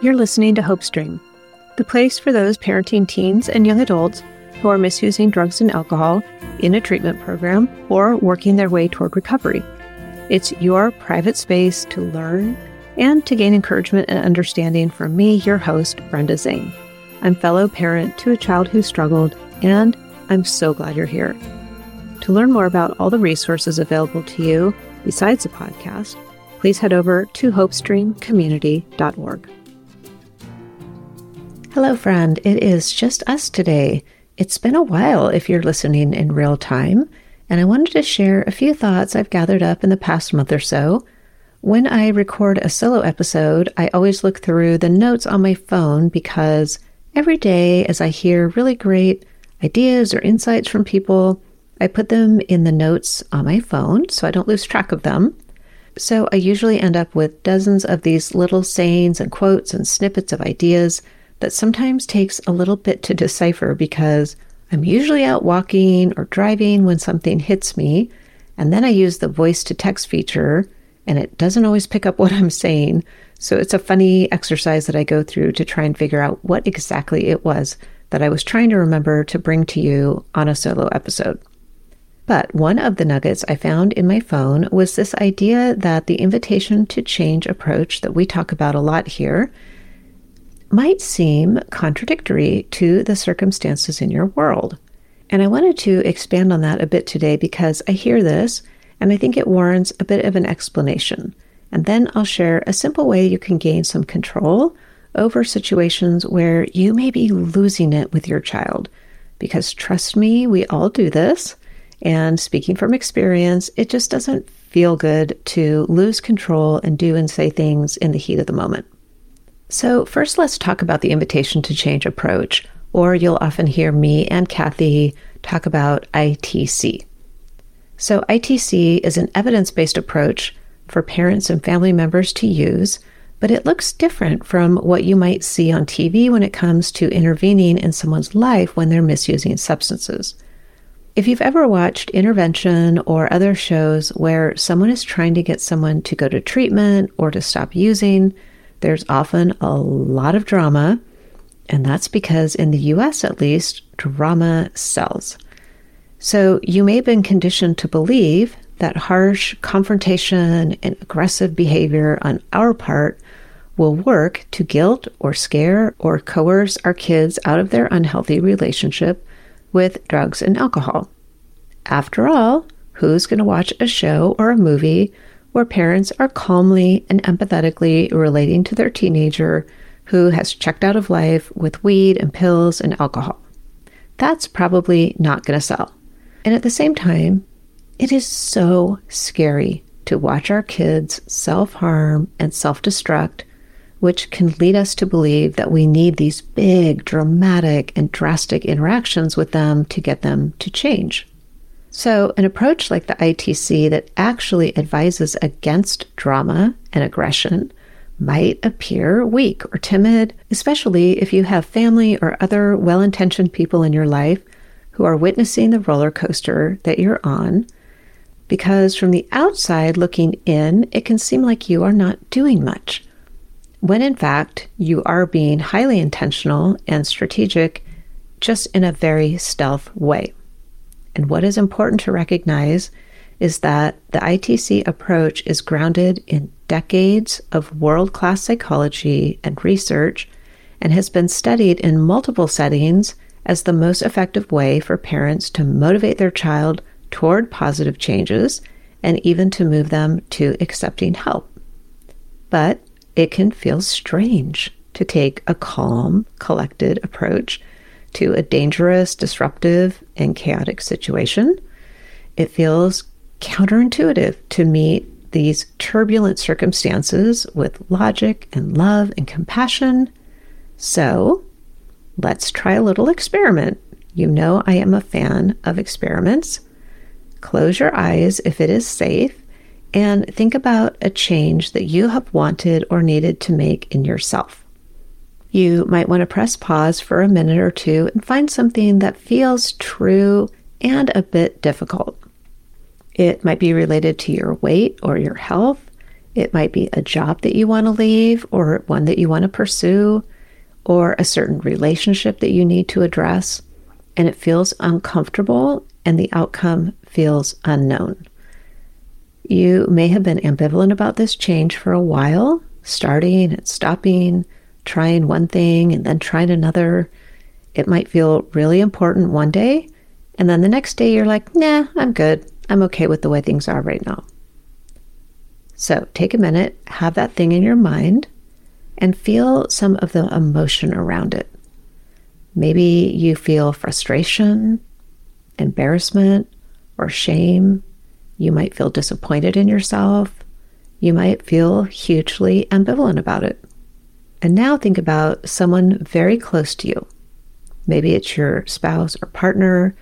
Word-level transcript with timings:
You're 0.00 0.14
listening 0.14 0.54
to 0.54 0.62
HopeStream, 0.62 1.18
the 1.76 1.82
place 1.82 2.20
for 2.20 2.30
those 2.30 2.56
parenting 2.56 3.08
teens 3.08 3.48
and 3.48 3.66
young 3.66 3.80
adults 3.80 4.22
who 4.62 4.68
are 4.68 4.78
misusing 4.78 5.28
drugs 5.28 5.60
and 5.60 5.72
alcohol 5.72 6.22
in 6.60 6.76
a 6.76 6.80
treatment 6.80 7.20
program 7.22 7.68
or 7.88 8.16
working 8.16 8.54
their 8.54 8.68
way 8.68 8.86
toward 8.86 9.16
recovery. 9.16 9.60
It's 10.28 10.52
your 10.60 10.92
private 10.92 11.36
space 11.36 11.84
to 11.86 12.00
learn 12.00 12.56
and 12.96 13.26
to 13.26 13.34
gain 13.34 13.54
encouragement 13.54 14.08
and 14.08 14.24
understanding 14.24 14.88
from 14.88 15.16
me, 15.16 15.38
your 15.38 15.58
host, 15.58 16.00
Brenda 16.10 16.36
Zane. 16.36 16.72
I'm 17.22 17.34
fellow 17.34 17.66
parent 17.66 18.16
to 18.18 18.30
a 18.30 18.36
child 18.36 18.68
who 18.68 18.82
struggled, 18.82 19.36
and 19.62 19.96
I'm 20.28 20.44
so 20.44 20.74
glad 20.74 20.94
you're 20.94 21.06
here. 21.06 21.34
To 22.20 22.32
learn 22.32 22.52
more 22.52 22.66
about 22.66 22.96
all 23.00 23.10
the 23.10 23.18
resources 23.18 23.80
available 23.80 24.22
to 24.22 24.44
you 24.44 24.74
besides 25.04 25.42
the 25.42 25.48
podcast, 25.48 26.14
please 26.60 26.78
head 26.78 26.92
over 26.92 27.26
to 27.26 27.50
hopestreamcommunity.org. 27.50 29.57
Hello, 31.80 31.94
friend. 31.94 32.40
It 32.42 32.60
is 32.60 32.92
just 32.92 33.22
us 33.28 33.48
today. 33.48 34.02
It's 34.36 34.58
been 34.58 34.74
a 34.74 34.82
while 34.82 35.28
if 35.28 35.48
you're 35.48 35.62
listening 35.62 36.12
in 36.12 36.32
real 36.32 36.56
time, 36.56 37.08
and 37.48 37.60
I 37.60 37.64
wanted 37.66 37.92
to 37.92 38.02
share 38.02 38.42
a 38.42 38.50
few 38.50 38.74
thoughts 38.74 39.14
I've 39.14 39.30
gathered 39.30 39.62
up 39.62 39.84
in 39.84 39.90
the 39.90 39.96
past 39.96 40.34
month 40.34 40.50
or 40.50 40.58
so. 40.58 41.06
When 41.60 41.86
I 41.86 42.08
record 42.08 42.58
a 42.58 42.68
solo 42.68 43.02
episode, 43.02 43.72
I 43.76 43.90
always 43.94 44.24
look 44.24 44.40
through 44.40 44.78
the 44.78 44.88
notes 44.88 45.24
on 45.24 45.40
my 45.40 45.54
phone 45.54 46.08
because 46.08 46.80
every 47.14 47.36
day, 47.36 47.86
as 47.86 48.00
I 48.00 48.08
hear 48.08 48.48
really 48.48 48.74
great 48.74 49.24
ideas 49.62 50.12
or 50.12 50.18
insights 50.18 50.68
from 50.68 50.82
people, 50.82 51.40
I 51.80 51.86
put 51.86 52.08
them 52.08 52.40
in 52.48 52.64
the 52.64 52.72
notes 52.72 53.22
on 53.30 53.44
my 53.44 53.60
phone 53.60 54.08
so 54.08 54.26
I 54.26 54.32
don't 54.32 54.48
lose 54.48 54.64
track 54.64 54.90
of 54.90 55.04
them. 55.04 55.38
So 55.96 56.28
I 56.32 56.36
usually 56.36 56.80
end 56.80 56.96
up 56.96 57.14
with 57.14 57.44
dozens 57.44 57.84
of 57.84 58.02
these 58.02 58.34
little 58.34 58.64
sayings 58.64 59.20
and 59.20 59.30
quotes 59.30 59.72
and 59.72 59.86
snippets 59.86 60.32
of 60.32 60.40
ideas 60.40 61.02
that 61.40 61.52
sometimes 61.52 62.06
takes 62.06 62.40
a 62.46 62.52
little 62.52 62.76
bit 62.76 63.02
to 63.04 63.14
decipher 63.14 63.74
because 63.74 64.36
I'm 64.72 64.84
usually 64.84 65.24
out 65.24 65.44
walking 65.44 66.12
or 66.16 66.24
driving 66.24 66.84
when 66.84 66.98
something 66.98 67.38
hits 67.38 67.76
me, 67.76 68.10
and 68.56 68.72
then 68.72 68.84
I 68.84 68.88
use 68.88 69.18
the 69.18 69.28
voice 69.28 69.64
to 69.64 69.74
text 69.74 70.08
feature, 70.08 70.68
and 71.06 71.18
it 71.18 71.38
doesn't 71.38 71.64
always 71.64 71.86
pick 71.86 72.04
up 72.04 72.18
what 72.18 72.32
I'm 72.32 72.50
saying. 72.50 73.04
So 73.38 73.56
it's 73.56 73.74
a 73.74 73.78
funny 73.78 74.30
exercise 74.32 74.86
that 74.86 74.96
I 74.96 75.04
go 75.04 75.22
through 75.22 75.52
to 75.52 75.64
try 75.64 75.84
and 75.84 75.96
figure 75.96 76.20
out 76.20 76.44
what 76.44 76.66
exactly 76.66 77.26
it 77.28 77.44
was 77.44 77.76
that 78.10 78.22
I 78.22 78.28
was 78.28 78.42
trying 78.42 78.70
to 78.70 78.76
remember 78.76 79.22
to 79.24 79.38
bring 79.38 79.64
to 79.66 79.80
you 79.80 80.24
on 80.34 80.48
a 80.48 80.54
solo 80.54 80.88
episode. 80.88 81.40
But 82.26 82.54
one 82.54 82.78
of 82.78 82.96
the 82.96 83.04
nuggets 83.04 83.44
I 83.48 83.56
found 83.56 83.94
in 83.94 84.06
my 84.06 84.20
phone 84.20 84.68
was 84.70 84.96
this 84.96 85.14
idea 85.14 85.74
that 85.76 86.06
the 86.06 86.16
invitation 86.16 86.84
to 86.86 87.00
change 87.00 87.46
approach 87.46 88.02
that 88.02 88.14
we 88.14 88.26
talk 88.26 88.52
about 88.52 88.74
a 88.74 88.80
lot 88.80 89.06
here 89.06 89.50
might 90.70 91.00
seem 91.00 91.60
contradictory 91.70 92.66
to 92.70 93.02
the 93.02 93.16
circumstances 93.16 94.00
in 94.00 94.10
your 94.10 94.26
world. 94.26 94.78
And 95.30 95.42
I 95.42 95.46
wanted 95.46 95.76
to 95.78 96.06
expand 96.06 96.52
on 96.52 96.60
that 96.62 96.82
a 96.82 96.86
bit 96.86 97.06
today 97.06 97.36
because 97.36 97.82
I 97.88 97.92
hear 97.92 98.22
this 98.22 98.62
and 99.00 99.12
I 99.12 99.16
think 99.16 99.36
it 99.36 99.46
warrants 99.46 99.92
a 100.00 100.04
bit 100.04 100.24
of 100.24 100.36
an 100.36 100.46
explanation. 100.46 101.34
And 101.70 101.84
then 101.84 102.10
I'll 102.14 102.24
share 102.24 102.62
a 102.66 102.72
simple 102.72 103.06
way 103.06 103.26
you 103.26 103.38
can 103.38 103.58
gain 103.58 103.84
some 103.84 104.04
control 104.04 104.74
over 105.14 105.44
situations 105.44 106.26
where 106.26 106.64
you 106.72 106.94
may 106.94 107.10
be 107.10 107.28
losing 107.28 107.92
it 107.92 108.12
with 108.12 108.28
your 108.28 108.40
child. 108.40 108.88
Because 109.38 109.72
trust 109.72 110.16
me, 110.16 110.46
we 110.46 110.66
all 110.66 110.88
do 110.88 111.10
this. 111.10 111.56
And 112.02 112.38
speaking 112.38 112.76
from 112.76 112.94
experience, 112.94 113.70
it 113.76 113.90
just 113.90 114.10
doesn't 114.10 114.48
feel 114.48 114.96
good 114.96 115.38
to 115.46 115.86
lose 115.88 116.20
control 116.20 116.78
and 116.82 116.98
do 116.98 117.16
and 117.16 117.30
say 117.30 117.50
things 117.50 117.96
in 117.98 118.12
the 118.12 118.18
heat 118.18 118.38
of 118.38 118.46
the 118.46 118.52
moment. 118.52 118.86
So, 119.70 120.06
first, 120.06 120.38
let's 120.38 120.56
talk 120.56 120.80
about 120.80 121.02
the 121.02 121.10
invitation 121.10 121.60
to 121.62 121.74
change 121.74 122.06
approach, 122.06 122.66
or 122.94 123.14
you'll 123.14 123.38
often 123.40 123.66
hear 123.66 123.92
me 123.92 124.26
and 124.28 124.48
Kathy 124.48 125.14
talk 125.42 125.66
about 125.66 126.06
ITC. 126.14 127.04
So, 127.98 128.20
ITC 128.30 129.00
is 129.00 129.18
an 129.18 129.28
evidence 129.34 129.70
based 129.70 129.98
approach 129.98 130.56
for 130.88 131.02
parents 131.02 131.50
and 131.50 131.62
family 131.62 131.92
members 131.92 132.32
to 132.34 132.46
use, 132.46 132.98
but 133.40 133.50
it 133.50 133.66
looks 133.66 133.92
different 133.92 134.46
from 134.46 134.78
what 134.78 135.04
you 135.04 135.14
might 135.14 135.44
see 135.44 135.70
on 135.70 135.84
TV 135.84 136.30
when 136.30 136.42
it 136.42 136.54
comes 136.54 136.90
to 136.92 137.10
intervening 137.10 137.76
in 137.76 137.92
someone's 137.92 138.34
life 138.34 138.74
when 138.74 138.88
they're 138.88 139.02
misusing 139.02 139.58
substances. 139.58 140.34
If 141.14 141.28
you've 141.28 141.42
ever 141.42 141.68
watched 141.68 142.10
intervention 142.10 143.00
or 143.00 143.30
other 143.30 143.54
shows 143.54 144.08
where 144.10 144.56
someone 144.56 144.88
is 144.88 145.02
trying 145.02 145.34
to 145.34 145.42
get 145.42 145.60
someone 145.60 146.00
to 146.02 146.16
go 146.16 146.28
to 146.28 146.40
treatment 146.40 147.10
or 147.18 147.30
to 147.30 147.42
stop 147.42 147.76
using, 147.76 148.32
there's 148.80 149.04
often 149.08 149.52
a 149.60 149.74
lot 149.74 150.34
of 150.34 150.44
drama. 150.44 151.00
And 151.68 151.84
that's 151.84 152.08
because, 152.08 152.54
in 152.54 152.70
the 152.70 152.78
US 152.78 153.24
at 153.24 153.40
least, 153.40 153.82
drama 153.96 154.70
sells. 154.74 155.36
So 156.18 156.60
you 156.62 156.82
may 156.82 156.96
have 156.96 157.04
been 157.04 157.22
conditioned 157.22 157.78
to 157.78 157.88
believe 157.88 158.56
that 158.78 158.96
harsh 158.96 159.54
confrontation 159.60 160.76
and 160.82 160.96
aggressive 161.00 161.54
behavior 161.54 162.18
on 162.22 162.42
our 162.52 162.74
part 162.74 163.20
will 163.76 163.94
work 163.94 164.46
to 164.52 164.64
guilt 164.64 165.06
or 165.20 165.32
scare 165.32 165.94
or 165.98 166.18
coerce 166.18 166.76
our 166.84 166.94
kids 166.94 167.38
out 167.44 167.60
of 167.60 167.70
their 167.70 167.86
unhealthy 167.90 168.40
relationship 168.40 169.24
with 169.72 170.06
drugs 170.08 170.42
and 170.42 170.56
alcohol. 170.56 171.08
After 171.86 172.28
all, 172.28 172.66
who's 172.92 173.26
going 173.26 173.38
to 173.38 173.44
watch 173.44 173.72
a 173.78 173.86
show 173.86 174.34
or 174.38 174.50
a 174.50 174.56
movie 174.56 175.12
where 175.52 175.64
parents 175.64 176.12
are 176.18 176.28
calmly 176.28 177.04
and 177.08 177.22
empathetically 177.24 178.12
relating 178.12 178.64
to 178.64 178.74
their 178.74 178.90
teenager 178.90 179.66
who 180.04 180.30
has 180.30 180.54
checked 180.54 180.84
out 180.84 180.96
of 180.96 181.10
life 181.10 181.54
with 181.54 181.82
weed 181.84 182.16
and 182.18 182.32
pills 182.32 182.80
and 182.80 183.00
alcohol? 183.00 183.40
That's 184.16 184.46
probably 184.46 185.14
not 185.18 185.44
going 185.44 185.58
to 185.58 185.64
sell. 185.64 185.94
And 186.44 186.54
at 186.54 186.62
the 186.62 186.70
same 186.70 186.94
time, 186.94 187.46
it 187.98 188.12
is 188.12 188.26
so 188.26 188.98
scary 189.08 189.84
to 190.04 190.18
watch 190.18 190.50
our 190.50 190.62
kids 190.62 191.20
self 191.26 191.74
harm 191.74 192.30
and 192.38 192.54
self 192.54 192.80
destruct 192.80 193.42
which 194.00 194.30
can 194.30 194.48
lead 194.60 194.76
us 194.76 194.94
to 194.94 195.06
believe 195.06 195.56
that 195.56 195.70
we 195.70 195.86
need 195.86 196.16
these 196.16 196.40
big, 196.40 197.04
dramatic, 197.04 197.92
and 197.96 198.12
drastic 198.12 198.64
interactions 198.64 199.36
with 199.36 199.52
them 199.52 199.84
to 199.86 200.00
get 200.00 200.22
them 200.22 200.52
to 200.58 200.70
change. 200.70 201.26
So, 201.90 202.32
an 202.36 202.44
approach 202.44 202.90
like 202.90 203.06
the 203.06 203.14
ITC 203.14 203.90
that 203.90 204.10
actually 204.16 204.76
advises 204.76 205.36
against 205.40 206.14
drama 206.16 206.74
and 206.92 207.02
aggression 207.02 207.72
might 208.20 208.58
appear 208.64 209.24
weak 209.24 209.64
or 209.72 209.78
timid, 209.78 210.34
especially 210.50 211.20
if 211.20 211.32
you 211.32 211.44
have 211.44 211.64
family 211.64 212.18
or 212.18 212.36
other 212.40 212.76
well 212.76 213.00
intentioned 213.00 213.52
people 213.52 213.82
in 213.82 213.92
your 213.92 214.06
life 214.06 214.42
who 214.92 215.04
are 215.04 215.16
witnessing 215.16 215.70
the 215.70 215.80
roller 215.80 216.10
coaster 216.10 216.78
that 216.82 216.98
you're 216.98 217.20
on. 217.24 217.66
Because 218.48 218.96
from 218.96 219.10
the 219.10 219.28
outside 219.32 219.96
looking 219.96 220.34
in, 220.46 220.88
it 220.92 221.04
can 221.04 221.18
seem 221.18 221.42
like 221.42 221.68
you 221.68 221.84
are 221.84 221.92
not 221.92 222.30
doing 222.30 222.64
much 222.64 223.04
when 223.80 224.02
in 224.02 224.14
fact 224.14 224.68
you 224.76 225.02
are 225.04 225.26
being 225.26 225.58
highly 225.58 226.00
intentional 226.00 226.76
and 226.86 227.06
strategic 227.06 227.84
just 228.40 228.66
in 228.74 228.84
a 228.84 228.92
very 228.92 229.36
stealth 229.36 229.94
way. 229.94 230.32
And 231.18 231.28
what 231.28 231.42
is 231.42 231.58
important 231.58 232.00
to 232.02 232.12
recognize 232.12 232.92
is 233.40 233.58
that 233.58 233.98
the 234.12 234.20
ITC 234.20 234.86
approach 234.86 235.42
is 235.46 235.60
grounded 235.60 236.22
in 236.28 236.52
decades 236.68 237.40
of 237.50 237.80
world 237.80 238.12
class 238.12 238.40
psychology 238.40 239.40
and 239.42 239.64
research 239.64 240.28
and 240.80 240.92
has 240.92 241.10
been 241.10 241.26
studied 241.26 241.80
in 241.80 242.00
multiple 242.00 242.46
settings 242.46 243.16
as 243.46 243.64
the 243.64 243.72
most 243.72 244.02
effective 244.02 244.52
way 244.52 244.78
for 244.78 244.96
parents 244.96 245.50
to 245.50 245.64
motivate 245.64 246.18
their 246.18 246.30
child 246.30 246.82
toward 247.10 247.50
positive 247.50 247.98
changes 247.98 248.60
and 249.02 249.18
even 249.26 249.50
to 249.50 249.64
move 249.64 249.90
them 249.90 250.20
to 250.30 250.56
accepting 250.60 251.14
help. 251.14 251.50
But 252.48 252.80
it 253.16 253.32
can 253.32 253.50
feel 253.50 253.80
strange 253.80 254.72
to 254.94 255.04
take 255.04 255.42
a 255.48 255.54
calm, 255.56 256.26
collected 256.38 257.00
approach 257.02 257.60
to 258.14 258.32
a 258.34 258.42
dangerous, 258.42 259.14
disruptive, 259.14 260.02
and 260.16 260.36
chaotic 260.36 260.80
situation. 260.80 261.58
It 262.36 262.50
feels 262.50 263.04
counterintuitive 263.40 264.36
to 264.50 264.64
meet 264.64 265.32
these 265.32 265.66
turbulent 265.78 266.38
circumstances 266.38 267.46
with 267.54 267.82
logic 267.90 268.48
and 268.52 268.76
love 268.76 269.12
and 269.16 269.26
compassion. 269.26 270.10
So, 270.76 271.44
let's 272.16 272.50
try 272.50 272.74
a 272.74 272.82
little 272.82 273.08
experiment. 273.08 273.80
You 274.14 274.26
know, 274.26 274.62
I 274.66 274.74
am 274.74 274.94
a 274.94 275.00
fan 275.00 275.56
of 275.64 275.78
experiments. 275.78 276.60
Close 277.40 277.78
your 277.78 277.94
eyes 277.94 278.40
if 278.40 278.60
it 278.60 278.70
is 278.70 278.86
safe 278.86 279.42
and 279.94 280.26
think 280.34 280.54
about 280.54 280.96
a 281.00 281.10
change 281.10 281.72
that 281.72 281.84
you 281.84 282.08
have 282.08 282.32
wanted 282.34 282.84
or 282.90 283.02
needed 283.02 283.40
to 283.40 283.52
make 283.52 283.94
in 283.94 284.04
yourself. 284.04 284.64
You 285.50 285.84
might 285.86 286.08
want 286.08 286.20
to 286.20 286.26
press 286.26 286.56
pause 286.56 287.00
for 287.00 287.22
a 287.22 287.28
minute 287.28 287.58
or 287.58 287.70
two 287.70 288.10
and 288.12 288.24
find 288.24 288.50
something 288.50 288.98
that 288.98 289.16
feels 289.16 289.72
true 289.72 290.48
and 290.80 291.10
a 291.14 291.22
bit 291.22 291.62
difficult. 291.62 292.18
It 293.14 293.44
might 293.44 293.58
be 293.58 293.72
related 293.72 294.18
to 294.20 294.32
your 294.32 294.54
weight 294.54 294.98
or 295.02 295.16
your 295.16 295.34
health. 295.34 295.84
It 296.34 296.54
might 296.54 296.72
be 296.72 296.88
a 296.92 297.02
job 297.02 297.40
that 297.40 297.56
you 297.56 297.66
want 297.66 297.86
to 297.86 297.90
leave, 297.90 298.46
or 298.52 298.84
one 298.86 299.06
that 299.06 299.18
you 299.18 299.28
want 299.28 299.42
to 299.42 299.48
pursue, 299.48 300.22
or 300.84 301.16
a 301.18 301.24
certain 301.24 301.58
relationship 301.60 302.38
that 302.40 302.52
you 302.52 302.64
need 302.64 302.88
to 302.90 303.02
address, 303.02 303.60
and 304.16 304.28
it 304.28 304.36
feels 304.36 304.72
uncomfortable 304.78 305.84
and 306.04 306.18
the 306.18 306.32
outcome 306.32 306.92
feels 307.06 307.56
unknown. 307.64 308.26
You 309.42 309.86
may 309.90 310.08
have 310.08 310.22
been 310.22 310.38
ambivalent 310.38 310.92
about 310.92 311.16
this 311.16 311.34
change 311.34 311.76
for 311.76 311.92
a 311.92 312.00
while, 312.00 312.62
starting 312.82 313.52
and 313.52 313.66
stopping, 313.66 314.44
trying 314.88 315.28
one 315.28 315.46
thing 315.46 315.92
and 315.92 316.04
then 316.04 316.18
trying 316.18 316.50
another. 316.50 317.10
It 317.74 317.86
might 317.86 318.08
feel 318.08 318.42
really 318.54 318.80
important 318.80 319.30
one 319.30 319.50
day, 319.50 319.88
and 320.38 320.48
then 320.48 320.62
the 320.62 320.68
next 320.68 320.94
day 320.94 321.12
you're 321.12 321.26
like, 321.26 321.54
nah, 321.54 321.86
I'm 321.96 322.12
good. 322.12 322.50
I'm 322.68 322.82
okay 322.82 323.06
with 323.06 323.22
the 323.22 323.28
way 323.28 323.40
things 323.40 323.68
are 323.68 323.82
right 323.82 324.04
now. 324.04 324.24
So 325.76 326.08
take 326.14 326.34
a 326.34 326.38
minute, 326.38 326.76
have 326.86 327.14
that 327.14 327.32
thing 327.32 327.52
in 327.52 327.62
your 327.62 327.76
mind, 327.76 328.26
and 328.96 329.16
feel 329.16 329.68
some 329.68 329.96
of 330.02 330.12
the 330.12 330.26
emotion 330.34 330.92
around 330.92 331.34
it. 331.34 331.48
Maybe 332.54 333.12
you 333.14 333.36
feel 333.36 333.72
frustration, 333.72 334.80
embarrassment, 335.58 336.52
or 336.96 337.08
shame. 337.08 337.84
You 338.38 338.50
might 338.50 338.74
feel 338.74 338.90
disappointed 338.90 339.56
in 339.56 339.68
yourself. 339.68 340.34
You 340.98 341.12
might 341.12 341.44
feel 341.44 341.84
hugely 341.84 342.66
ambivalent 342.70 343.18
about 343.18 343.44
it. 343.44 343.62
And 344.40 344.54
now 344.54 344.76
think 344.76 344.98
about 344.98 345.48
someone 345.48 345.98
very 346.04 346.38
close 346.38 346.74
to 346.76 346.88
you. 346.88 347.06
Maybe 347.86 348.14
it's 348.14 348.36
your 348.36 348.64
spouse 348.66 349.16
or 349.22 349.26
partner, 349.26 349.96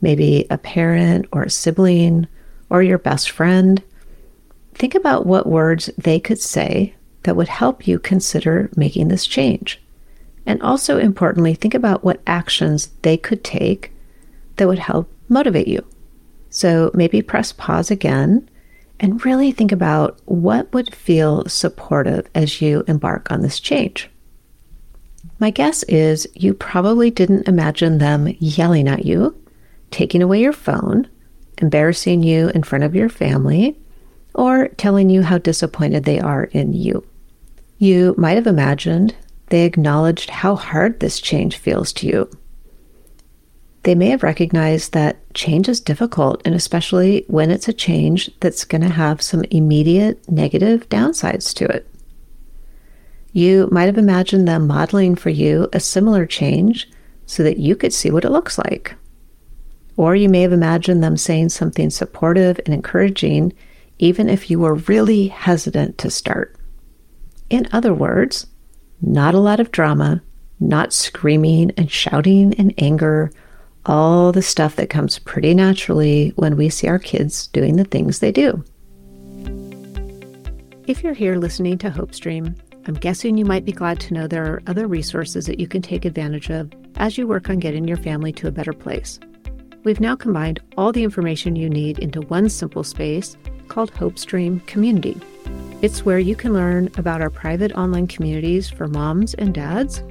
maybe 0.00 0.46
a 0.50 0.58
parent 0.58 1.26
or 1.32 1.44
a 1.44 1.50
sibling, 1.50 2.26
or 2.70 2.82
your 2.82 2.98
best 2.98 3.30
friend. 3.30 3.82
Think 4.74 4.94
about 4.94 5.26
what 5.26 5.46
words 5.46 5.90
they 5.96 6.20
could 6.20 6.40
say 6.40 6.94
that 7.22 7.36
would 7.36 7.48
help 7.48 7.86
you 7.86 7.98
consider 7.98 8.70
making 8.76 9.08
this 9.08 9.26
change. 9.26 9.80
And 10.46 10.62
also 10.62 10.98
importantly, 10.98 11.54
think 11.54 11.74
about 11.74 12.04
what 12.04 12.22
actions 12.26 12.90
they 13.02 13.16
could 13.16 13.44
take 13.44 13.92
that 14.56 14.68
would 14.68 14.78
help 14.78 15.10
motivate 15.28 15.68
you. 15.68 15.84
So 16.50 16.90
maybe 16.94 17.22
press 17.22 17.52
pause 17.52 17.90
again 17.90 18.48
and 19.00 19.24
really 19.24 19.52
think 19.52 19.72
about 19.72 20.18
what 20.24 20.72
would 20.72 20.94
feel 20.94 21.46
supportive 21.46 22.28
as 22.34 22.60
you 22.60 22.84
embark 22.88 23.30
on 23.30 23.42
this 23.42 23.60
change. 23.60 24.10
My 25.38 25.50
guess 25.50 25.82
is 25.84 26.26
you 26.34 26.54
probably 26.54 27.10
didn't 27.10 27.48
imagine 27.48 27.98
them 27.98 28.34
yelling 28.38 28.88
at 28.88 29.04
you, 29.04 29.36
taking 29.90 30.22
away 30.22 30.40
your 30.40 30.52
phone, 30.52 31.08
embarrassing 31.58 32.22
you 32.22 32.48
in 32.50 32.62
front 32.62 32.84
of 32.84 32.94
your 32.94 33.08
family, 33.08 33.78
or 34.34 34.68
telling 34.68 35.10
you 35.10 35.22
how 35.22 35.38
disappointed 35.38 36.04
they 36.04 36.18
are 36.18 36.44
in 36.44 36.72
you. 36.72 37.06
You 37.78 38.14
might 38.18 38.36
have 38.36 38.46
imagined 38.46 39.14
they 39.46 39.64
acknowledged 39.64 40.30
how 40.30 40.56
hard 40.56 41.00
this 41.00 41.20
change 41.20 41.56
feels 41.56 41.92
to 41.94 42.06
you. 42.06 42.30
They 43.88 43.94
may 43.94 44.10
have 44.10 44.22
recognized 44.22 44.92
that 44.92 45.32
change 45.32 45.66
is 45.66 45.80
difficult, 45.80 46.42
and 46.44 46.54
especially 46.54 47.24
when 47.26 47.50
it's 47.50 47.68
a 47.68 47.72
change 47.72 48.30
that's 48.40 48.66
going 48.66 48.82
to 48.82 48.90
have 48.90 49.22
some 49.22 49.44
immediate 49.44 50.30
negative 50.30 50.86
downsides 50.90 51.54
to 51.54 51.64
it. 51.64 51.90
You 53.32 53.66
might 53.72 53.86
have 53.86 53.96
imagined 53.96 54.46
them 54.46 54.66
modeling 54.66 55.14
for 55.14 55.30
you 55.30 55.70
a 55.72 55.80
similar 55.80 56.26
change 56.26 56.86
so 57.24 57.42
that 57.42 57.56
you 57.56 57.74
could 57.74 57.94
see 57.94 58.10
what 58.10 58.26
it 58.26 58.30
looks 58.30 58.58
like. 58.58 58.94
Or 59.96 60.14
you 60.14 60.28
may 60.28 60.42
have 60.42 60.52
imagined 60.52 61.02
them 61.02 61.16
saying 61.16 61.48
something 61.48 61.88
supportive 61.88 62.60
and 62.66 62.74
encouraging, 62.74 63.54
even 63.98 64.28
if 64.28 64.50
you 64.50 64.60
were 64.60 64.74
really 64.74 65.28
hesitant 65.28 65.96
to 65.96 66.10
start. 66.10 66.54
In 67.48 67.66
other 67.72 67.94
words, 67.94 68.48
not 69.00 69.34
a 69.34 69.40
lot 69.40 69.60
of 69.60 69.72
drama, 69.72 70.20
not 70.60 70.92
screaming 70.92 71.70
and 71.78 71.90
shouting 71.90 72.52
and 72.58 72.74
anger, 72.76 73.32
all 73.88 74.30
the 74.32 74.42
stuff 74.42 74.76
that 74.76 74.90
comes 74.90 75.18
pretty 75.18 75.54
naturally 75.54 76.32
when 76.36 76.56
we 76.56 76.68
see 76.68 76.86
our 76.86 76.98
kids 76.98 77.46
doing 77.48 77.76
the 77.76 77.84
things 77.84 78.18
they 78.18 78.30
do. 78.30 78.62
If 80.86 81.02
you're 81.02 81.14
here 81.14 81.36
listening 81.36 81.78
to 81.78 81.90
HopeStream, 81.90 82.56
I'm 82.86 82.94
guessing 82.94 83.36
you 83.36 83.44
might 83.44 83.64
be 83.64 83.72
glad 83.72 83.98
to 84.00 84.14
know 84.14 84.26
there 84.26 84.44
are 84.44 84.62
other 84.66 84.86
resources 84.86 85.46
that 85.46 85.58
you 85.58 85.66
can 85.66 85.82
take 85.82 86.04
advantage 86.04 86.50
of 86.50 86.72
as 86.96 87.18
you 87.18 87.26
work 87.26 87.50
on 87.50 87.58
getting 87.58 87.88
your 87.88 87.96
family 87.96 88.32
to 88.32 88.48
a 88.48 88.52
better 88.52 88.72
place. 88.72 89.18
We've 89.84 90.00
now 90.00 90.16
combined 90.16 90.60
all 90.76 90.92
the 90.92 91.04
information 91.04 91.56
you 91.56 91.70
need 91.70 91.98
into 91.98 92.20
one 92.22 92.48
simple 92.48 92.84
space 92.84 93.36
called 93.68 93.92
HopeStream 93.92 94.66
Community. 94.66 95.20
It's 95.80 96.04
where 96.04 96.18
you 96.18 96.34
can 96.34 96.52
learn 96.52 96.90
about 96.96 97.20
our 97.20 97.30
private 97.30 97.72
online 97.72 98.06
communities 98.06 98.68
for 98.68 98.88
moms 98.88 99.34
and 99.34 99.54
dads, 99.54 100.02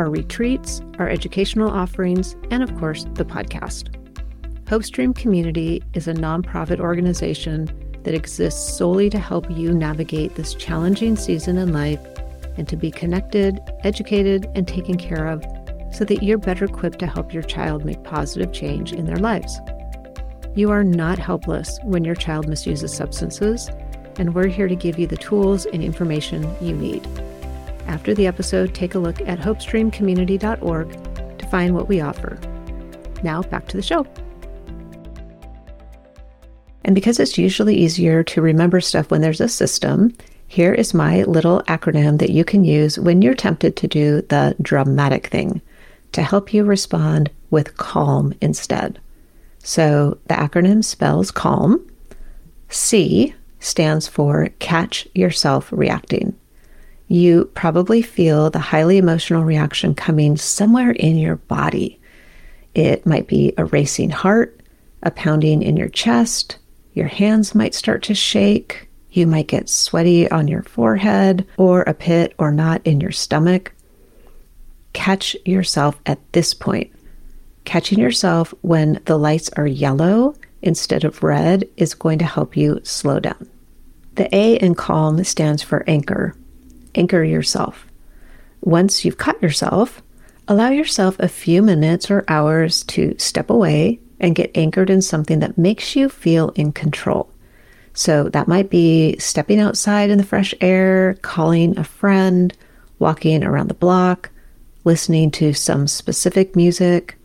our 0.00 0.08
retreats, 0.08 0.80
our 0.98 1.10
educational 1.10 1.68
offerings, 1.68 2.34
and 2.50 2.62
of 2.62 2.74
course, 2.78 3.04
the 3.12 3.24
podcast. 3.24 3.94
HopeStream 4.64 5.14
Community 5.14 5.82
is 5.92 6.08
a 6.08 6.14
nonprofit 6.14 6.80
organization 6.80 7.68
that 8.04 8.14
exists 8.14 8.78
solely 8.78 9.10
to 9.10 9.18
help 9.18 9.50
you 9.50 9.74
navigate 9.74 10.36
this 10.36 10.54
challenging 10.54 11.16
season 11.16 11.58
in 11.58 11.74
life 11.74 12.00
and 12.56 12.66
to 12.66 12.76
be 12.76 12.90
connected, 12.90 13.60
educated, 13.84 14.48
and 14.54 14.66
taken 14.66 14.96
care 14.96 15.26
of 15.26 15.44
so 15.92 16.06
that 16.06 16.22
you're 16.22 16.38
better 16.38 16.64
equipped 16.64 16.98
to 17.00 17.06
help 17.06 17.34
your 17.34 17.42
child 17.42 17.84
make 17.84 18.02
positive 18.02 18.54
change 18.54 18.94
in 18.94 19.04
their 19.04 19.18
lives. 19.18 19.60
You 20.54 20.70
are 20.70 20.82
not 20.82 21.18
helpless 21.18 21.78
when 21.82 22.04
your 22.04 22.14
child 22.14 22.48
misuses 22.48 22.94
substances 22.94 23.68
and 24.16 24.34
we're 24.34 24.48
here 24.48 24.66
to 24.66 24.76
give 24.76 24.98
you 24.98 25.06
the 25.06 25.18
tools 25.18 25.66
and 25.66 25.84
information 25.84 26.50
you 26.62 26.74
need. 26.74 27.06
After 27.90 28.14
the 28.14 28.28
episode, 28.28 28.72
take 28.72 28.94
a 28.94 29.00
look 29.00 29.20
at 29.22 29.40
hopestreamcommunity.org 29.40 31.38
to 31.38 31.46
find 31.48 31.74
what 31.74 31.88
we 31.88 32.00
offer. 32.00 32.38
Now, 33.24 33.42
back 33.42 33.66
to 33.66 33.76
the 33.76 33.82
show. 33.82 34.06
And 36.84 36.94
because 36.94 37.18
it's 37.18 37.36
usually 37.36 37.74
easier 37.74 38.22
to 38.22 38.40
remember 38.40 38.80
stuff 38.80 39.10
when 39.10 39.22
there's 39.22 39.40
a 39.40 39.48
system, 39.48 40.16
here 40.46 40.72
is 40.72 40.94
my 40.94 41.24
little 41.24 41.64
acronym 41.64 42.20
that 42.20 42.30
you 42.30 42.44
can 42.44 42.62
use 42.62 42.96
when 42.96 43.22
you're 43.22 43.34
tempted 43.34 43.76
to 43.78 43.88
do 43.88 44.22
the 44.22 44.54
dramatic 44.62 45.26
thing 45.26 45.60
to 46.12 46.22
help 46.22 46.54
you 46.54 46.62
respond 46.62 47.28
with 47.50 47.76
calm 47.76 48.32
instead. 48.40 49.00
So 49.58 50.16
the 50.28 50.34
acronym 50.34 50.84
spells 50.84 51.32
calm. 51.32 51.84
C 52.68 53.34
stands 53.58 54.06
for 54.06 54.48
catch 54.60 55.08
yourself 55.12 55.72
reacting. 55.72 56.36
You 57.10 57.46
probably 57.54 58.02
feel 58.02 58.50
the 58.50 58.60
highly 58.60 58.96
emotional 58.96 59.42
reaction 59.42 59.96
coming 59.96 60.36
somewhere 60.36 60.92
in 60.92 61.18
your 61.18 61.36
body. 61.36 61.98
It 62.72 63.04
might 63.04 63.26
be 63.26 63.52
a 63.58 63.64
racing 63.64 64.10
heart, 64.10 64.60
a 65.02 65.10
pounding 65.10 65.60
in 65.60 65.76
your 65.76 65.88
chest, 65.88 66.58
your 66.94 67.08
hands 67.08 67.52
might 67.52 67.74
start 67.74 68.04
to 68.04 68.14
shake, 68.14 68.88
you 69.10 69.26
might 69.26 69.48
get 69.48 69.68
sweaty 69.68 70.30
on 70.30 70.46
your 70.46 70.62
forehead, 70.62 71.48
or 71.56 71.82
a 71.82 71.94
pit 71.94 72.32
or 72.38 72.52
knot 72.52 72.80
in 72.84 73.00
your 73.00 73.10
stomach. 73.10 73.72
Catch 74.92 75.34
yourself 75.44 76.00
at 76.06 76.20
this 76.32 76.54
point. 76.54 76.92
Catching 77.64 77.98
yourself 77.98 78.54
when 78.60 79.00
the 79.06 79.18
lights 79.18 79.50
are 79.56 79.66
yellow 79.66 80.36
instead 80.62 81.02
of 81.02 81.24
red 81.24 81.68
is 81.76 81.92
going 81.92 82.20
to 82.20 82.24
help 82.24 82.56
you 82.56 82.78
slow 82.84 83.18
down. 83.18 83.48
The 84.14 84.32
A 84.32 84.54
in 84.54 84.76
calm 84.76 85.24
stands 85.24 85.60
for 85.60 85.82
anchor. 85.88 86.36
Anchor 86.94 87.24
yourself. 87.24 87.86
Once 88.60 89.04
you've 89.04 89.18
caught 89.18 89.40
yourself, 89.42 90.02
allow 90.48 90.70
yourself 90.70 91.18
a 91.18 91.28
few 91.28 91.62
minutes 91.62 92.10
or 92.10 92.24
hours 92.28 92.82
to 92.84 93.14
step 93.18 93.50
away 93.50 94.00
and 94.18 94.34
get 94.34 94.56
anchored 94.56 94.90
in 94.90 95.00
something 95.00 95.38
that 95.40 95.58
makes 95.58 95.96
you 95.96 96.08
feel 96.08 96.50
in 96.50 96.72
control. 96.72 97.30
So 97.94 98.28
that 98.30 98.48
might 98.48 98.70
be 98.70 99.16
stepping 99.18 99.58
outside 99.58 100.10
in 100.10 100.18
the 100.18 100.24
fresh 100.24 100.54
air, 100.60 101.16
calling 101.22 101.78
a 101.78 101.84
friend, 101.84 102.56
walking 102.98 103.42
around 103.42 103.68
the 103.68 103.74
block, 103.74 104.30
listening 104.84 105.30
to 105.32 105.52
some 105.52 105.86
specific 105.86 106.54
music, 106.54 107.16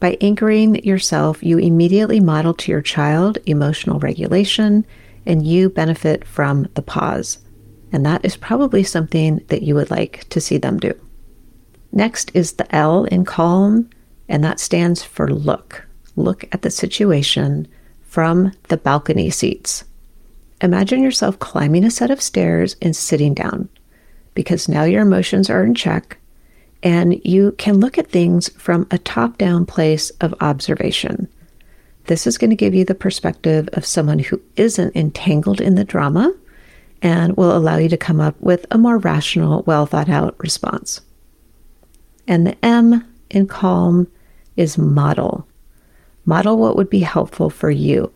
by 0.00 0.16
anchoring 0.22 0.82
yourself, 0.82 1.42
you 1.42 1.58
immediately 1.58 2.20
model 2.20 2.54
to 2.54 2.72
your 2.72 2.80
child 2.80 3.36
emotional 3.44 4.00
regulation 4.00 4.86
and 5.26 5.46
you 5.46 5.68
benefit 5.68 6.26
from 6.26 6.66
the 6.74 6.80
pause. 6.80 7.38
And 7.92 8.06
that 8.06 8.24
is 8.24 8.36
probably 8.36 8.82
something 8.82 9.44
that 9.48 9.62
you 9.62 9.74
would 9.74 9.90
like 9.90 10.28
to 10.30 10.40
see 10.40 10.58
them 10.58 10.78
do. 10.78 10.94
Next 11.92 12.30
is 12.34 12.52
the 12.52 12.74
L 12.74 13.04
in 13.04 13.24
calm, 13.24 13.90
and 14.28 14.44
that 14.44 14.60
stands 14.60 15.02
for 15.02 15.28
look. 15.28 15.86
Look 16.14 16.44
at 16.52 16.62
the 16.62 16.70
situation 16.70 17.66
from 18.02 18.52
the 18.68 18.76
balcony 18.76 19.30
seats. 19.30 19.84
Imagine 20.60 21.02
yourself 21.02 21.38
climbing 21.38 21.84
a 21.84 21.90
set 21.90 22.10
of 22.10 22.20
stairs 22.20 22.76
and 22.82 22.94
sitting 22.94 23.34
down 23.34 23.68
because 24.34 24.68
now 24.68 24.84
your 24.84 25.02
emotions 25.02 25.48
are 25.48 25.64
in 25.64 25.74
check 25.74 26.18
and 26.82 27.20
you 27.24 27.52
can 27.52 27.78
look 27.78 27.98
at 27.98 28.08
things 28.08 28.48
from 28.50 28.86
a 28.90 28.98
top 28.98 29.38
down 29.38 29.66
place 29.66 30.10
of 30.20 30.34
observation. 30.40 31.28
This 32.06 32.26
is 32.26 32.38
going 32.38 32.50
to 32.50 32.56
give 32.56 32.74
you 32.74 32.84
the 32.84 32.94
perspective 32.94 33.68
of 33.74 33.84
someone 33.86 34.18
who 34.18 34.40
isn't 34.56 34.96
entangled 34.96 35.60
in 35.60 35.74
the 35.74 35.84
drama 35.84 36.34
and 37.02 37.36
will 37.36 37.56
allow 37.56 37.76
you 37.76 37.88
to 37.88 37.96
come 37.96 38.20
up 38.20 38.40
with 38.40 38.66
a 38.70 38.78
more 38.78 38.98
rational, 38.98 39.62
well 39.62 39.86
thought 39.86 40.08
out 40.08 40.38
response. 40.38 41.00
And 42.26 42.46
the 42.46 42.64
M 42.64 43.04
in 43.30 43.46
calm 43.46 44.08
is 44.56 44.76
model. 44.76 45.46
Model 46.24 46.58
what 46.58 46.76
would 46.76 46.90
be 46.90 47.00
helpful 47.00 47.50
for 47.50 47.70
you. 47.70 48.12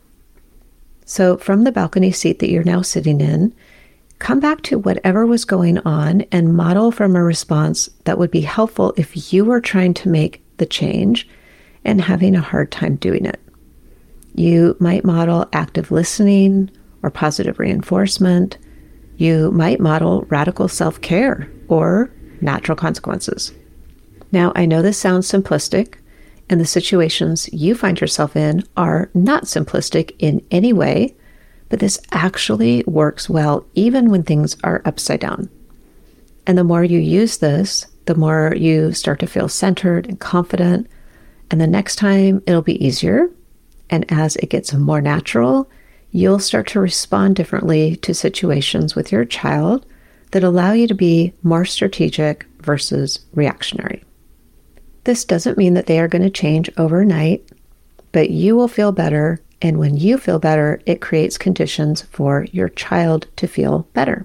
So, 1.07 1.37
from 1.37 1.65
the 1.65 1.73
balcony 1.73 2.13
seat 2.13 2.39
that 2.39 2.51
you're 2.51 2.65
now 2.65 2.83
sitting 2.83 3.21
in, 3.21 3.55
come 4.19 4.41
back 4.41 4.63
to 4.63 4.79
whatever 4.79 5.27
was 5.27 5.45
going 5.45 5.79
on 5.79 6.23
and 6.33 6.57
model 6.57 6.91
from 6.91 7.17
a 7.17 7.23
response 7.23 7.91
that 8.05 8.19
would 8.19 8.31
be 8.31 8.41
helpful 8.41 8.95
if 8.97 9.33
you 9.33 9.45
were 9.45 9.61
trying 9.61 9.95
to 9.95 10.09
make 10.09 10.43
the 10.57 10.67
change 10.67 11.29
and 11.85 12.01
having 12.01 12.35
a 12.35 12.41
hard 12.41 12.71
time 12.71 12.97
doing 12.97 13.27
it. 13.27 13.41
You 14.35 14.77
might 14.81 15.05
model 15.05 15.47
active 15.53 15.91
listening 15.91 16.71
or 17.03 17.11
positive 17.11 17.59
reinforcement. 17.59 18.59
You 19.17 19.51
might 19.53 19.81
model 19.81 20.27
radical 20.29 20.69
self 20.69 21.01
care 21.01 21.49
or 21.69 22.11
natural 22.41 22.77
consequences. 22.77 23.53
Now, 24.33 24.53
I 24.57 24.67
know 24.67 24.83
this 24.83 24.99
sounds 24.99 25.31
simplistic, 25.31 25.95
and 26.49 26.61
the 26.61 26.67
situations 26.67 27.49
you 27.53 27.75
find 27.75 28.01
yourself 28.01 28.37
in 28.37 28.65
are 28.77 29.11
not 29.15 29.45
simplistic 29.45 30.15
in 30.19 30.45
any 30.51 30.73
way, 30.73 31.15
but 31.69 31.79
this 31.79 32.01
actually 32.13 32.85
works 32.87 33.29
well 33.29 33.65
even 33.75 34.11
when 34.11 34.23
things 34.23 34.57
are 34.65 34.83
upside 34.85 35.21
down. 35.21 35.49
And 36.47 36.59
the 36.59 36.65
more 36.65 36.85
you 36.85 36.99
use 36.99 37.39
this, 37.39 37.87
the 38.07 38.15
more 38.15 38.55
you 38.57 38.93
start 38.93 39.21
to 39.21 39.27
feel 39.27 39.49
centered 39.49 40.07
and 40.07 40.21
confident. 40.21 40.89
And 41.51 41.61
the 41.61 41.67
next 41.67 41.97
time 41.97 42.43
it'll 42.47 42.63
be 42.63 42.85
easier. 42.85 43.31
And 43.89 44.05
as 44.11 44.37
it 44.37 44.51
gets 44.51 44.75
more 44.75 45.01
natural, 45.01 45.71
you'll 46.15 46.39
start 46.39 46.69
to 46.69 46.79
respond 46.79 47.35
differently 47.35 47.97
to 47.97 48.15
situations 48.15 48.95
with 48.95 49.11
your 49.11 49.25
child 49.25 49.85
that 50.31 50.45
allow 50.45 50.71
you 50.71 50.87
to 50.87 50.95
be 50.95 51.33
more 51.43 51.65
strategic 51.65 52.47
versus 52.61 53.27
reactionary. 53.35 54.05
This 55.03 55.25
doesn't 55.25 55.59
mean 55.59 55.75
that 55.75 55.87
they 55.87 55.99
are 55.99 56.07
going 56.07 56.23
to 56.23 56.31
change 56.31 56.71
overnight, 56.77 57.51
but 58.13 58.31
you 58.31 58.55
will 58.55 58.69
feel 58.69 58.93
better. 58.93 59.43
And 59.61 59.81
when 59.81 59.97
you 59.97 60.17
feel 60.17 60.39
better, 60.39 60.81
it 60.87 61.01
creates 61.01 61.37
conditions 61.37 62.03
for 62.03 62.47
your 62.53 62.69
child 62.69 63.27
to 63.35 63.49
feel 63.49 63.89
better. 63.93 64.25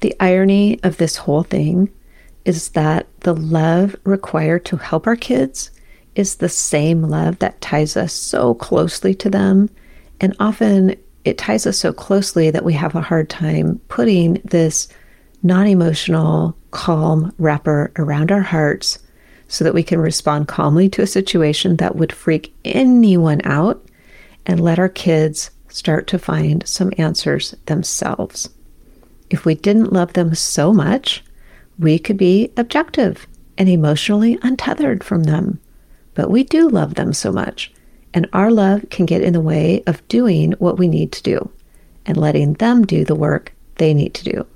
The 0.00 0.16
irony 0.18 0.80
of 0.82 0.96
this 0.96 1.16
whole 1.16 1.44
thing 1.44 1.92
is 2.44 2.70
that 2.70 3.06
the 3.20 3.36
love 3.36 3.94
required 4.02 4.64
to 4.64 4.78
help 4.78 5.06
our 5.06 5.14
kids 5.14 5.70
is 6.16 6.34
the 6.34 6.48
same 6.48 7.02
love 7.04 7.38
that 7.38 7.60
ties 7.60 7.96
us 7.96 8.12
so 8.12 8.54
closely 8.54 9.14
to 9.14 9.30
them. 9.30 9.70
And 10.22 10.34
often 10.40 10.96
it 11.24 11.36
ties 11.36 11.66
us 11.66 11.76
so 11.76 11.92
closely 11.92 12.50
that 12.50 12.64
we 12.64 12.72
have 12.74 12.94
a 12.94 13.00
hard 13.00 13.28
time 13.28 13.80
putting 13.88 14.40
this 14.44 14.88
non 15.42 15.66
emotional, 15.66 16.56
calm 16.70 17.34
wrapper 17.38 17.92
around 17.96 18.32
our 18.32 18.40
hearts 18.40 18.98
so 19.48 19.64
that 19.64 19.74
we 19.74 19.82
can 19.82 20.00
respond 20.00 20.48
calmly 20.48 20.88
to 20.88 21.02
a 21.02 21.06
situation 21.06 21.76
that 21.76 21.96
would 21.96 22.12
freak 22.12 22.54
anyone 22.64 23.40
out 23.44 23.84
and 24.46 24.60
let 24.60 24.78
our 24.78 24.88
kids 24.88 25.50
start 25.68 26.06
to 26.06 26.18
find 26.18 26.66
some 26.66 26.92
answers 26.98 27.54
themselves. 27.66 28.48
If 29.30 29.44
we 29.44 29.54
didn't 29.54 29.92
love 29.92 30.12
them 30.12 30.34
so 30.34 30.72
much, 30.72 31.24
we 31.78 31.98
could 31.98 32.16
be 32.16 32.52
objective 32.56 33.26
and 33.58 33.68
emotionally 33.68 34.38
untethered 34.42 35.02
from 35.02 35.24
them. 35.24 35.60
But 36.14 36.30
we 36.30 36.44
do 36.44 36.68
love 36.68 36.94
them 36.94 37.12
so 37.12 37.32
much, 37.32 37.72
and 38.14 38.28
our 38.32 38.50
love 38.50 38.84
can 38.90 39.06
get 39.06 39.22
in 39.22 39.32
the 39.32 39.40
way 39.40 39.82
of 39.86 40.06
doing 40.08 40.52
what 40.52 40.78
we 40.78 40.88
need 40.88 41.12
to 41.12 41.22
do 41.22 41.50
and 42.06 42.16
letting 42.16 42.54
them 42.54 42.84
do 42.84 43.04
the 43.04 43.14
work 43.14 43.52
they 43.76 43.94
need 43.94 44.14
to 44.14 44.24
do. 44.24 44.46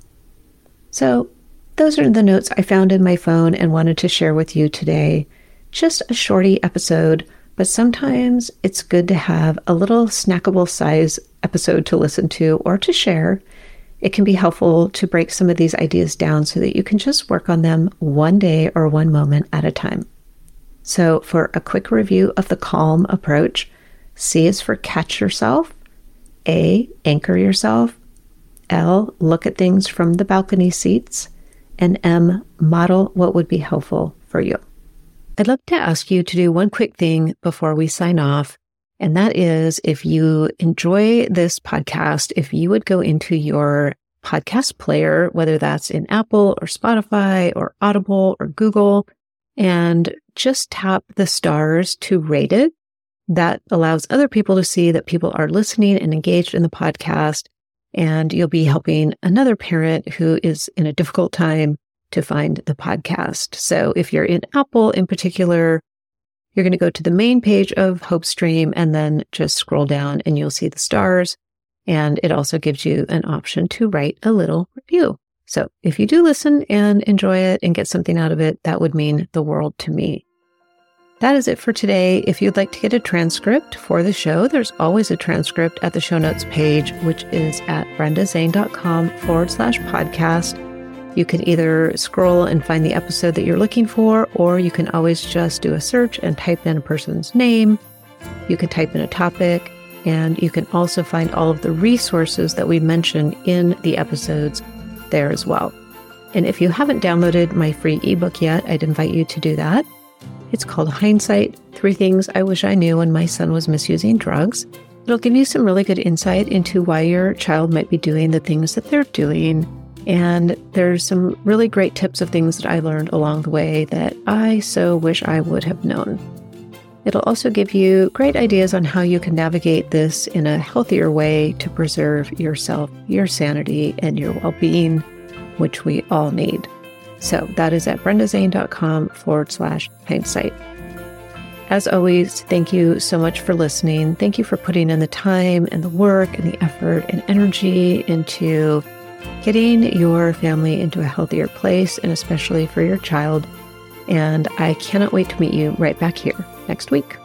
So, 0.91 1.29
those 1.77 1.99
are 1.99 2.09
the 2.09 2.23
notes 2.23 2.49
I 2.57 2.63
found 2.63 2.91
in 2.91 3.03
my 3.03 3.15
phone 3.15 3.53
and 3.53 3.71
wanted 3.71 3.99
to 3.99 4.09
share 4.09 4.33
with 4.33 4.55
you 4.55 4.67
today. 4.67 5.27
Just 5.71 6.01
a 6.09 6.13
shorty 6.13 6.61
episode, 6.63 7.27
but 7.55 7.67
sometimes 7.67 8.49
it's 8.63 8.81
good 8.81 9.07
to 9.09 9.15
have 9.15 9.59
a 9.67 9.75
little 9.75 10.07
snackable 10.07 10.67
size 10.67 11.19
episode 11.43 11.85
to 11.87 11.97
listen 11.97 12.29
to 12.29 12.61
or 12.65 12.79
to 12.79 12.91
share. 12.91 13.41
It 13.99 14.11
can 14.11 14.23
be 14.23 14.33
helpful 14.33 14.89
to 14.89 15.07
break 15.07 15.31
some 15.31 15.49
of 15.49 15.57
these 15.57 15.75
ideas 15.75 16.15
down 16.15 16.45
so 16.45 16.59
that 16.59 16.75
you 16.75 16.83
can 16.83 16.97
just 16.97 17.29
work 17.29 17.47
on 17.47 17.61
them 17.61 17.91
one 17.99 18.39
day 18.39 18.71
or 18.73 18.87
one 18.87 19.11
moment 19.11 19.47
at 19.53 19.65
a 19.65 19.71
time. 19.71 20.07
So, 20.87 21.19
for 21.19 21.51
a 21.53 21.59
quick 21.59 21.91
review 21.91 22.31
of 22.37 22.47
the 22.47 22.55
calm 22.55 23.05
approach, 23.09 23.69
C 24.15 24.47
is 24.47 24.61
for 24.61 24.77
catch 24.77 25.19
yourself, 25.19 25.73
A, 26.47 26.87
anchor 27.03 27.37
yourself, 27.37 27.99
L, 28.69 29.13
look 29.19 29.45
at 29.45 29.57
things 29.57 29.89
from 29.89 30.13
the 30.13 30.23
balcony 30.23 30.69
seats, 30.69 31.27
and 31.77 31.99
M, 32.05 32.41
model 32.61 33.11
what 33.15 33.35
would 33.35 33.49
be 33.49 33.57
helpful 33.57 34.15
for 34.27 34.39
you. 34.39 34.57
I'd 35.37 35.49
love 35.49 35.59
to 35.67 35.75
ask 35.75 36.09
you 36.09 36.23
to 36.23 36.35
do 36.37 36.53
one 36.53 36.69
quick 36.69 36.95
thing 36.95 37.35
before 37.41 37.75
we 37.75 37.87
sign 37.87 38.17
off. 38.17 38.57
And 38.97 39.17
that 39.17 39.35
is 39.35 39.81
if 39.83 40.05
you 40.05 40.49
enjoy 40.57 41.27
this 41.27 41.59
podcast, 41.59 42.31
if 42.37 42.53
you 42.53 42.69
would 42.69 42.85
go 42.85 43.01
into 43.01 43.35
your 43.35 43.93
podcast 44.23 44.77
player, 44.77 45.31
whether 45.33 45.57
that's 45.57 45.91
in 45.91 46.09
Apple 46.09 46.57
or 46.61 46.67
Spotify 46.67 47.51
or 47.57 47.75
Audible 47.81 48.37
or 48.39 48.47
Google, 48.47 49.05
and 49.57 50.13
just 50.35 50.71
tap 50.71 51.03
the 51.15 51.27
stars 51.27 51.95
to 51.97 52.19
rate 52.19 52.53
it. 52.53 52.73
That 53.27 53.61
allows 53.71 54.07
other 54.09 54.29
people 54.29 54.55
to 54.55 54.63
see 54.63 54.91
that 54.91 55.05
people 55.05 55.33
are 55.35 55.49
listening 55.49 55.97
and 55.97 56.13
engaged 56.13 56.53
in 56.53 56.63
the 56.63 56.69
podcast 56.69 57.47
and 57.93 58.31
you'll 58.31 58.47
be 58.47 58.63
helping 58.63 59.13
another 59.23 59.55
parent 59.55 60.07
who 60.13 60.39
is 60.43 60.69
in 60.77 60.85
a 60.85 60.93
difficult 60.93 61.31
time 61.31 61.77
to 62.11 62.21
find 62.21 62.57
the 62.65 62.75
podcast. 62.75 63.55
So 63.55 63.93
if 63.95 64.13
you're 64.13 64.23
in 64.23 64.41
Apple 64.53 64.91
in 64.91 65.07
particular, 65.07 65.81
you're 66.53 66.63
going 66.63 66.71
to 66.71 66.77
go 66.77 66.89
to 66.89 67.03
the 67.03 67.11
main 67.11 67.41
page 67.41 67.73
of 67.73 68.01
HopeStream 68.01 68.73
and 68.75 68.93
then 68.93 69.23
just 69.31 69.57
scroll 69.57 69.85
down 69.85 70.21
and 70.25 70.37
you'll 70.37 70.51
see 70.51 70.69
the 70.69 70.79
stars. 70.79 71.37
And 71.85 72.19
it 72.23 72.31
also 72.31 72.59
gives 72.59 72.85
you 72.85 73.05
an 73.09 73.25
option 73.25 73.67
to 73.69 73.89
write 73.89 74.17
a 74.23 74.31
little 74.31 74.69
review. 74.75 75.17
So 75.47 75.69
if 75.81 75.97
you 75.97 76.05
do 76.05 76.23
listen 76.23 76.63
and 76.69 77.01
enjoy 77.03 77.37
it 77.37 77.61
and 77.63 77.73
get 77.73 77.87
something 77.87 78.17
out 78.17 78.33
of 78.33 78.41
it, 78.41 78.59
that 78.63 78.81
would 78.81 78.93
mean 78.93 79.27
the 79.31 79.41
world 79.41 79.77
to 79.79 79.91
me. 79.91 80.25
That 81.19 81.35
is 81.35 81.47
it 81.47 81.57
for 81.57 81.73
today. 81.73 82.19
If 82.27 82.41
you'd 82.41 82.57
like 82.57 82.71
to 82.73 82.79
get 82.79 82.93
a 82.93 82.99
transcript 82.99 83.75
for 83.75 84.03
the 84.03 84.13
show, 84.13 84.47
there's 84.47 84.73
always 84.77 85.09
a 85.09 85.17
transcript 85.17 85.79
at 85.81 85.93
the 85.93 86.01
show 86.01 86.19
notes 86.19 86.45
page, 86.51 86.91
which 87.01 87.23
is 87.31 87.61
at 87.61 87.87
brendazane.com 87.97 89.17
forward 89.19 89.49
slash 89.49 89.79
podcast. 89.79 90.63
You 91.17 91.25
can 91.25 91.47
either 91.47 91.95
scroll 91.95 92.43
and 92.43 92.63
find 92.63 92.85
the 92.85 92.93
episode 92.93 93.33
that 93.33 93.45
you're 93.45 93.57
looking 93.57 93.87
for, 93.87 94.29
or 94.35 94.59
you 94.59 94.69
can 94.69 94.89
always 94.89 95.21
just 95.23 95.63
do 95.63 95.73
a 95.73 95.81
search 95.81 96.19
and 96.19 96.37
type 96.37 96.63
in 96.67 96.77
a 96.77 96.81
person's 96.81 97.33
name. 97.33 97.79
You 98.49 98.57
can 98.57 98.69
type 98.69 98.93
in 98.93 99.01
a 99.01 99.07
topic, 99.07 99.71
and 100.05 100.39
you 100.39 100.51
can 100.51 100.67
also 100.67 101.01
find 101.01 101.31
all 101.31 101.49
of 101.49 101.63
the 101.63 101.71
resources 101.71 102.53
that 102.53 102.67
we 102.67 102.79
mention 102.79 103.33
in 103.45 103.75
the 103.81 103.97
episodes 103.97 104.61
there 105.11 105.31
as 105.31 105.45
well. 105.45 105.73
And 106.33 106.45
if 106.45 106.61
you 106.61 106.69
haven't 106.69 107.03
downloaded 107.03 107.53
my 107.53 107.71
free 107.71 107.99
ebook 108.03 108.41
yet, 108.41 108.63
I'd 108.67 108.83
invite 108.83 109.11
you 109.11 109.25
to 109.25 109.39
do 109.39 109.55
that. 109.55 109.85
It's 110.51 110.65
called 110.65 110.89
Hindsight 110.89 111.59
Three 111.73 111.93
Things 111.93 112.29
I 112.35 112.43
Wish 112.43 112.63
I 112.63 112.73
Knew 112.75 112.97
When 112.97 113.11
My 113.11 113.25
Son 113.25 113.51
Was 113.51 113.67
Misusing 113.67 114.17
Drugs. 114.17 114.65
It'll 115.03 115.17
give 115.17 115.35
you 115.35 115.45
some 115.45 115.63
really 115.63 115.83
good 115.83 115.99
insight 115.99 116.47
into 116.49 116.81
why 116.81 117.01
your 117.01 117.33
child 117.33 117.73
might 117.73 117.89
be 117.89 117.97
doing 117.97 118.31
the 118.31 118.39
things 118.39 118.75
that 118.75 118.85
they're 118.85 119.03
doing. 119.05 119.65
And 120.05 120.51
there's 120.73 121.03
some 121.03 121.39
really 121.43 121.67
great 121.67 121.95
tips 121.95 122.21
of 122.21 122.29
things 122.29 122.57
that 122.57 122.69
I 122.69 122.79
learned 122.79 123.09
along 123.09 123.43
the 123.43 123.49
way 123.49 123.85
that 123.85 124.15
I 124.25 124.59
so 124.59 124.95
wish 124.95 125.23
I 125.23 125.41
would 125.41 125.63
have 125.63 125.83
known. 125.83 126.19
It'll 127.07 127.21
also 127.21 127.49
give 127.49 127.73
you 127.73 128.09
great 128.09 128.35
ideas 128.35 128.73
on 128.73 128.83
how 128.83 128.99
you 128.99 129.17
can 129.21 129.33
navigate 129.33 129.91
this 129.91 130.27
in 130.27 130.45
a 130.45 130.57
healthier 130.57 131.09
way 131.09 131.53
to 131.53 131.69
preserve 131.69 132.37
yourself, 132.37 132.91
your 133.07 133.27
sanity, 133.27 133.95
and 133.99 134.19
your 134.19 134.33
well 134.33 134.53
being, 134.59 134.97
which 135.55 135.85
we 135.85 136.03
all 136.11 136.31
need. 136.31 136.67
So 137.19 137.47
that 137.55 137.71
is 137.71 137.87
at 137.87 137.99
brendazane.com 137.99 139.07
forward 139.09 139.53
slash 139.53 139.89
hindsight. 140.05 140.51
As 141.69 141.87
always, 141.87 142.41
thank 142.41 142.73
you 142.73 142.99
so 142.99 143.17
much 143.17 143.39
for 143.39 143.53
listening. 143.53 144.17
Thank 144.17 144.37
you 144.37 144.43
for 144.43 144.57
putting 144.57 144.89
in 144.89 144.99
the 144.99 145.07
time 145.07 145.65
and 145.71 145.85
the 145.85 145.89
work 145.89 146.37
and 146.37 146.51
the 146.51 146.61
effort 146.61 147.05
and 147.07 147.23
energy 147.29 148.03
into 148.09 148.83
getting 149.43 149.83
your 149.97 150.33
family 150.33 150.81
into 150.81 150.99
a 150.99 151.05
healthier 151.05 151.47
place 151.47 151.99
and 151.99 152.11
especially 152.11 152.67
for 152.67 152.81
your 152.81 152.97
child. 152.97 153.47
And 154.09 154.49
I 154.57 154.73
cannot 154.73 155.13
wait 155.13 155.29
to 155.29 155.39
meet 155.39 155.53
you 155.53 155.71
right 155.79 155.97
back 155.97 156.17
here 156.17 156.35
next 156.67 156.91
week. 156.91 157.17